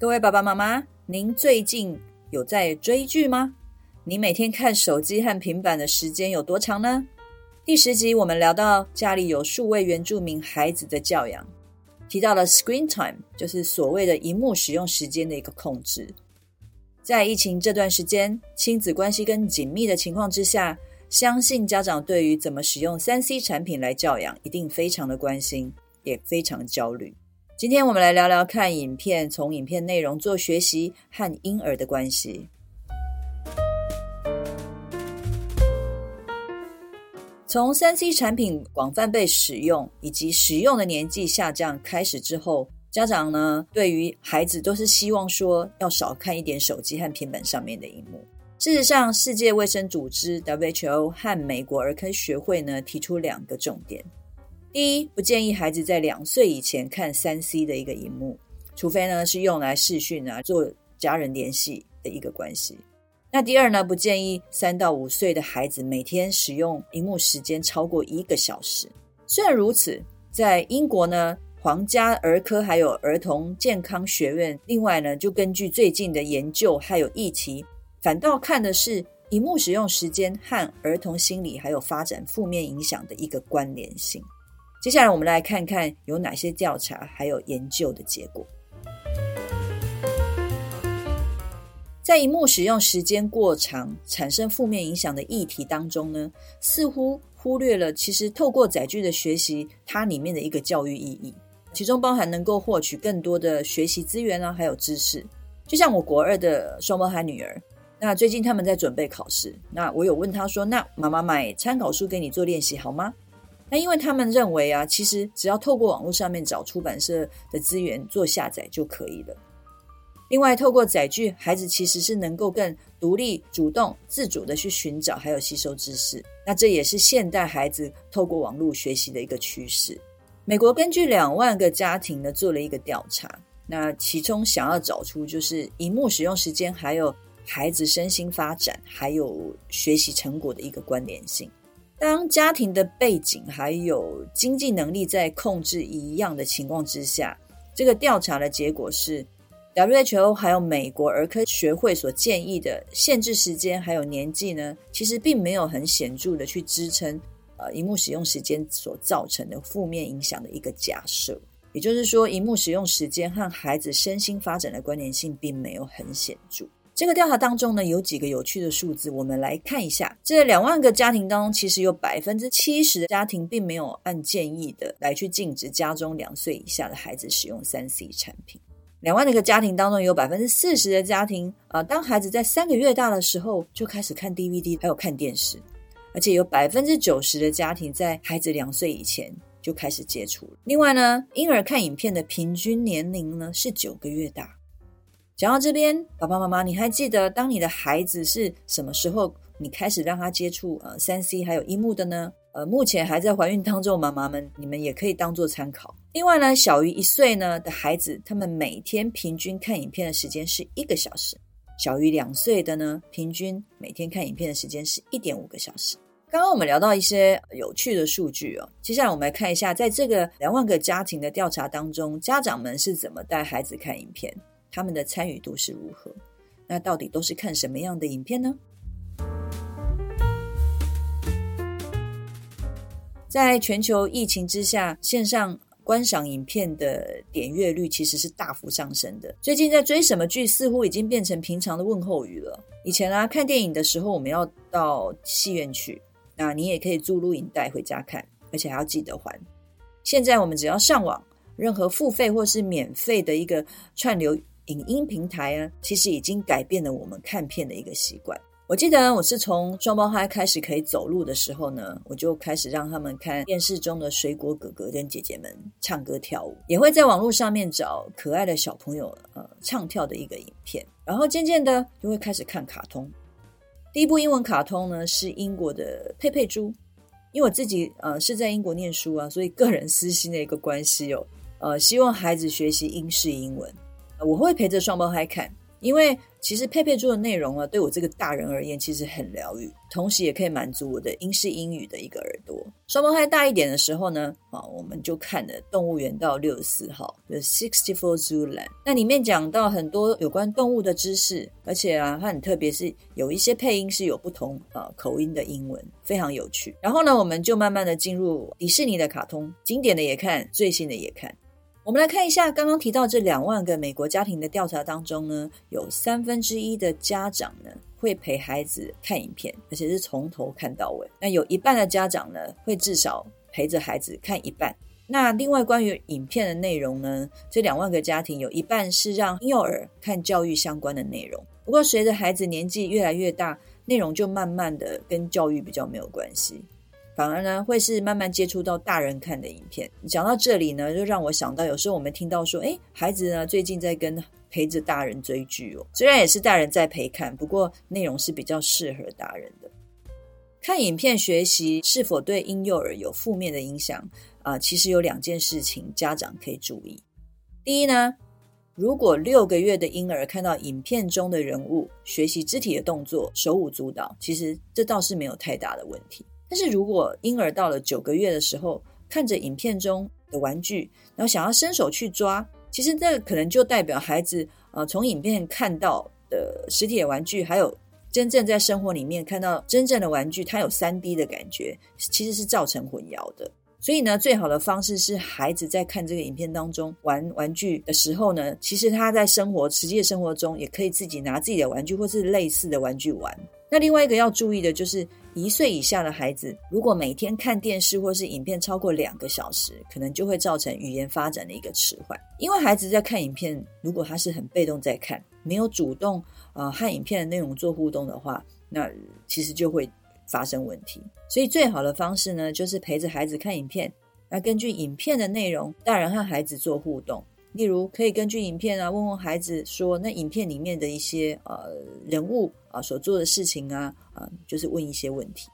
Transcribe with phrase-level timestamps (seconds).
[0.00, 1.94] 各位爸爸妈妈，您最近
[2.30, 3.54] 有在追剧吗？
[4.02, 7.06] 你每天看手机和平板的时间有多长呢？
[7.66, 11.46] 第十集我们聊到家里有数位原住民孩子的教养，
[12.08, 16.08] 提到了 screen time，就是所谓的荧幕使用时间的一个控制。
[17.02, 20.78] 在疫情这段时间，亲子关系更紧密的情况之下，
[21.10, 25.70] 相信家长对于怎么使用 3C 产品来教养，一定非常的关心，
[26.04, 27.14] 也非常焦虑。
[27.60, 32.48] 今天我们来聊聊看影片，从影片内容做学习和婴儿的关系。
[37.46, 48.26] 从 3C 产品广泛被使用以及使用的年纪下降开始之后，家长呢，对于孩子都是希望说要少看一点手机和平板上面的荧幕。
[48.58, 54.02] 事实上，世界卫生组织 WHO 和美国儿科学会呢提出两个重点：
[54.72, 58.38] 第一，不建议孩子在两岁以前看三 C 的一个荧幕，
[58.76, 60.64] 除非呢是用来视讯啊做
[60.96, 62.78] 家人联系的一个关系。
[63.32, 68.88] 那第二呢，不建议三到五岁的孩子每天使用荧幕时间超过一个小时。
[69.26, 70.00] 虽然如此，
[70.30, 77.64] 在英国呢，皇家儿科还有儿童健康学院，另外呢，就根据最近的研究还有议题，
[78.00, 84.22] 反倒看的是荧幕使用时间和儿童心理还有发展负面影响的一个关联性。
[84.80, 88.46] 接下来我们来看看有哪些调查还有研究的结果。
[92.02, 101.34] 在荧幕使用时间过长产生负面影响的议题当中呢，似乎忽略了其实透过载具的学习，它里面的一个教育意义，
[101.74, 105.24] 其中包含能够获取更多的学习资源啊，还有知识。
[105.66, 107.62] 就像我国二的双胞胎女儿，
[107.98, 113.12] 那最近他们在准备考试，那我有问她说：“那妈妈买参考书给你做练习好吗？”
[113.70, 119.36] 那因为他们认为啊，其实只要透过网络上面找出版社的资源做下载就可以了。
[120.28, 126.24] 另外，透过载具，孩子其实是能够更独立、主动、自主的去寻找还有吸收知识。
[126.46, 130.00] 那这也是现代孩子透过网络学习的一个趋势。
[130.44, 133.28] 美国根据两万个家庭呢做了一个调查，
[133.66, 137.12] 那其中想要找出就是荧幕使用时间还有
[137.44, 141.50] 孩子身心发展还有学习成果的一个关联性。
[142.00, 147.38] 当家庭的背景还有经济能力在控制一样的情况之下，
[147.74, 149.24] 这个调查的结果是。
[149.72, 157.18] WHO 还有美国儿科学会所建议的限制时间还有年纪呢，其实并没有很显著的去支撑
[157.56, 161.40] 呃荧幕使用时间所造成的负面影响的一个假设。
[161.72, 166.66] 也就是说，荧幕使用时间和孩子身心发展的关联性并没有很显著。
[167.00, 170.14] 这个调查当中呢，有几个有趣的数字，我们来看一下。
[170.22, 178.60] 这两万个家庭当中，其实有百分之七十的家庭并没有按建议的来去禁止家中两岁以下的孩子使用三 C 产品。
[179.00, 185.56] 两万的一个家庭当中，有百分之四十的家庭，啊，当孩子在三个月大的时候就开始看 DVD，还有看电视，
[186.12, 190.52] 而且有百分之九十的家庭在孩子两岁以前就开始接触了。
[190.64, 194.54] 另外呢，婴儿看影片的平均年龄呢是九个月大。
[195.40, 202.30] 讲到这边，爸爸妈妈，你还记得当你的孩子是什么时候你开始让他接触呃三 C 还有一幕的呢？
[202.52, 205.96] 呃，目前还在怀孕当中的妈妈们，你们也可以当做参考。
[206.12, 211.38] 另外呢，小于一岁呢的孩子，他们每天平均看影片的时间是一个小时；
[211.78, 215.96] 小于两岁的呢，平均每天看影片的时间是一点五个小时。
[216.30, 224.30] 刚刚我们聊到一些有趣的数据哦，接下来我们来看一下，在这个两万个家庭的调查当中，家长们是怎么带孩子看影片，
[224.70, 226.14] 他们的参与度是如何？
[226.66, 228.54] 那到底都是看什么样的影片呢？
[233.26, 239.34] 在全球疫情之下，线上观赏影片的点阅率其实是大幅上升的。
[239.40, 242.58] 最近在追什么剧，似乎已经变成平常的问候语了。
[242.84, 246.00] 以前啊，看电影的时候，我们要到戏院去，
[246.36, 249.38] 那你也可以租录影带回家看，而且还要记得还。
[250.02, 251.22] 现在我们只要上网，
[251.56, 253.64] 任何付费或是免费的一个
[253.94, 254.36] 串流
[254.66, 258.38] 影音平台啊，其实已经改变了我们看片的一个习惯。
[258.66, 273.10] 我记得我是从双胞胎开始可以走路的时候呢，我就开始让他们看电视中的水果哥哥跟姐姐们唱歌跳舞，也会在网络上面找可爱的小朋友呃唱跳的一个影片，然后渐渐的就会开始看卡通。
[273.92, 276.72] 第一部英文卡通呢是英国的佩佩猪，
[277.32, 281.26] 因为我自己呃是在英国念书啊，所以个人私心的一个关系哦，
[281.58, 283.68] 呃希望孩子学习英式英文，
[284.24, 285.50] 我会陪着双胞胎看。
[285.80, 292.54] 因为其实佩佩猪的内容啊，对我这个大人而言，其实很疗愈，同时也可以满足我的英式英语的一个耳朵。
[292.86, 298.68] 双胞胎大一点的时候呢，啊，我们就看了《动物园道六十四号》The Sixty Four Zoo Land。
[298.84, 306.76] 那里面讲到很多有关动物的知识，而且啊，它很特别，是有一些配音是有不同啊口音的英文，非常有趣。
[306.82, 311.34] 然后呢，我们就慢慢的进入迪士尼的卡通，经典的也看，最新的也看。
[311.90, 321.10] 我们来看一下刚刚提到这两万个美国家庭的调查当中呢，有三分之一的家长呢会陪孩子看影片，而且是从头看到尾。
[321.20, 324.72] 那有一半的家长呢会至少陪着孩子看一半。
[325.08, 331.44] 那另外关于影片的内容呢，这两万个家庭有一半是让幼儿看教育相关的内容。
[331.64, 336.62] 不过随着孩子年纪越来越大，内容就慢慢的跟教育比较没有关系。
[337.16, 339.90] 反而呢，会是慢慢接触到大人看的影片。
[340.08, 349.70] 讲到这里呢，就让我想到，有时候我们听到说，诶，孩子呢最近在跟陪着大人追剧哦，虽然也是大人在陪看，不过内容是比较适合大人的。
[350.62, 354.06] 看影片学习是否对婴幼儿有负面的影响
[354.42, 354.58] 啊？
[354.58, 357.02] 其实有两件事情家长可以注意。
[357.64, 358.14] 第一呢，
[358.74, 366.24] 如果六个月的婴儿看到影片中的人物学习肢体的动作，手舞足蹈，其实这倒是没有太大的问题。
[366.50, 377.72] 但是如果婴儿到了九个月的时候，看着影片中的玩具，然后想要伸手去抓，其实这可能就代表孩子呃从影片看到的实体的玩具，还有
[378.10, 383.50] 真正在生活里面看到真正的玩具，它有三 D 的感觉，其实是造成混淆的。
[383.80, 393.34] 所以呢，最好的方式是孩子在看这个影片当中玩玩具的时候呢，其实他在生活实际的生活中也可以自己拿自己的玩具或是类似的玩具玩。
[393.70, 402.18] 那另外一个要注意的就是，一岁以下的孩子，如果每天看电视或是影片超过两个小时，可能就会造成语言发展的一个迟缓。
[402.38, 406.22] 因为孩子在看影片，如果他是很被动在看，没有主动
[406.52, 408.90] 呃和影片的内容做互动的话，那
[409.28, 409.88] 其实就会
[410.30, 411.02] 发生问题。
[411.28, 413.92] 所以最好的方式呢，就是陪着孩子看影片，
[414.28, 417.22] 那根据影片的内容，大人和孩子做互动。
[417.52, 421.72] 例如，可以根据影片啊，问问孩子说，那影片里面的一些呃
[422.06, 425.48] 人物啊所做的事情啊啊，就是问一些问题。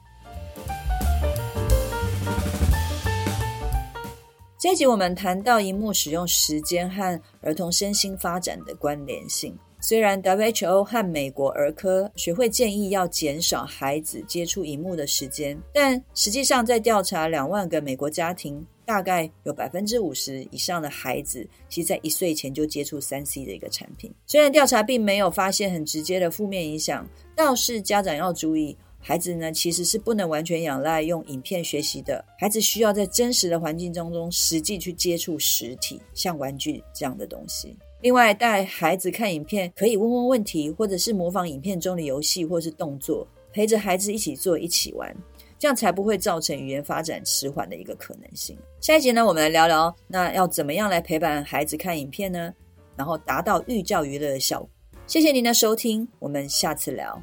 [4.59, 9.57] 这一集我们谈到荧幕使用时间和儿童身心发展的关联性。
[9.89, 18.67] 虽然 WHO 和美国儿科学会建议要减少孩子接触萤幕的时间，但实际上在调查两万个美国家庭。
[18.85, 24.13] 大概有百分之五十以上的孩子，其实在一岁前就接触三 C 的一个产品。
[24.27, 32.25] 虽然调查并没有发现很直接的负面影响，倒是家长要注意，孩子呢其实是不能完全仰赖用影片学习的。
[32.39, 37.77] 孩子需要在真实的环境当中实际去接触实体，像玩具这样的东西。
[38.01, 45.15] 另外，带孩子看影片可以问问问题，或者是模仿影片中的游戏或是动作，陪着孩子一起做一起玩。
[45.59, 48.57] 这样才不会造成语言发展迟缓的一个可能性。
[48.81, 52.53] 下一节呢，我们来聊聊那要怎么样来陪伴孩子看影片呢？
[52.95, 54.69] 然后达到寓教于乐的效果。
[55.07, 57.23] 谢谢您的收听，我们下次聊。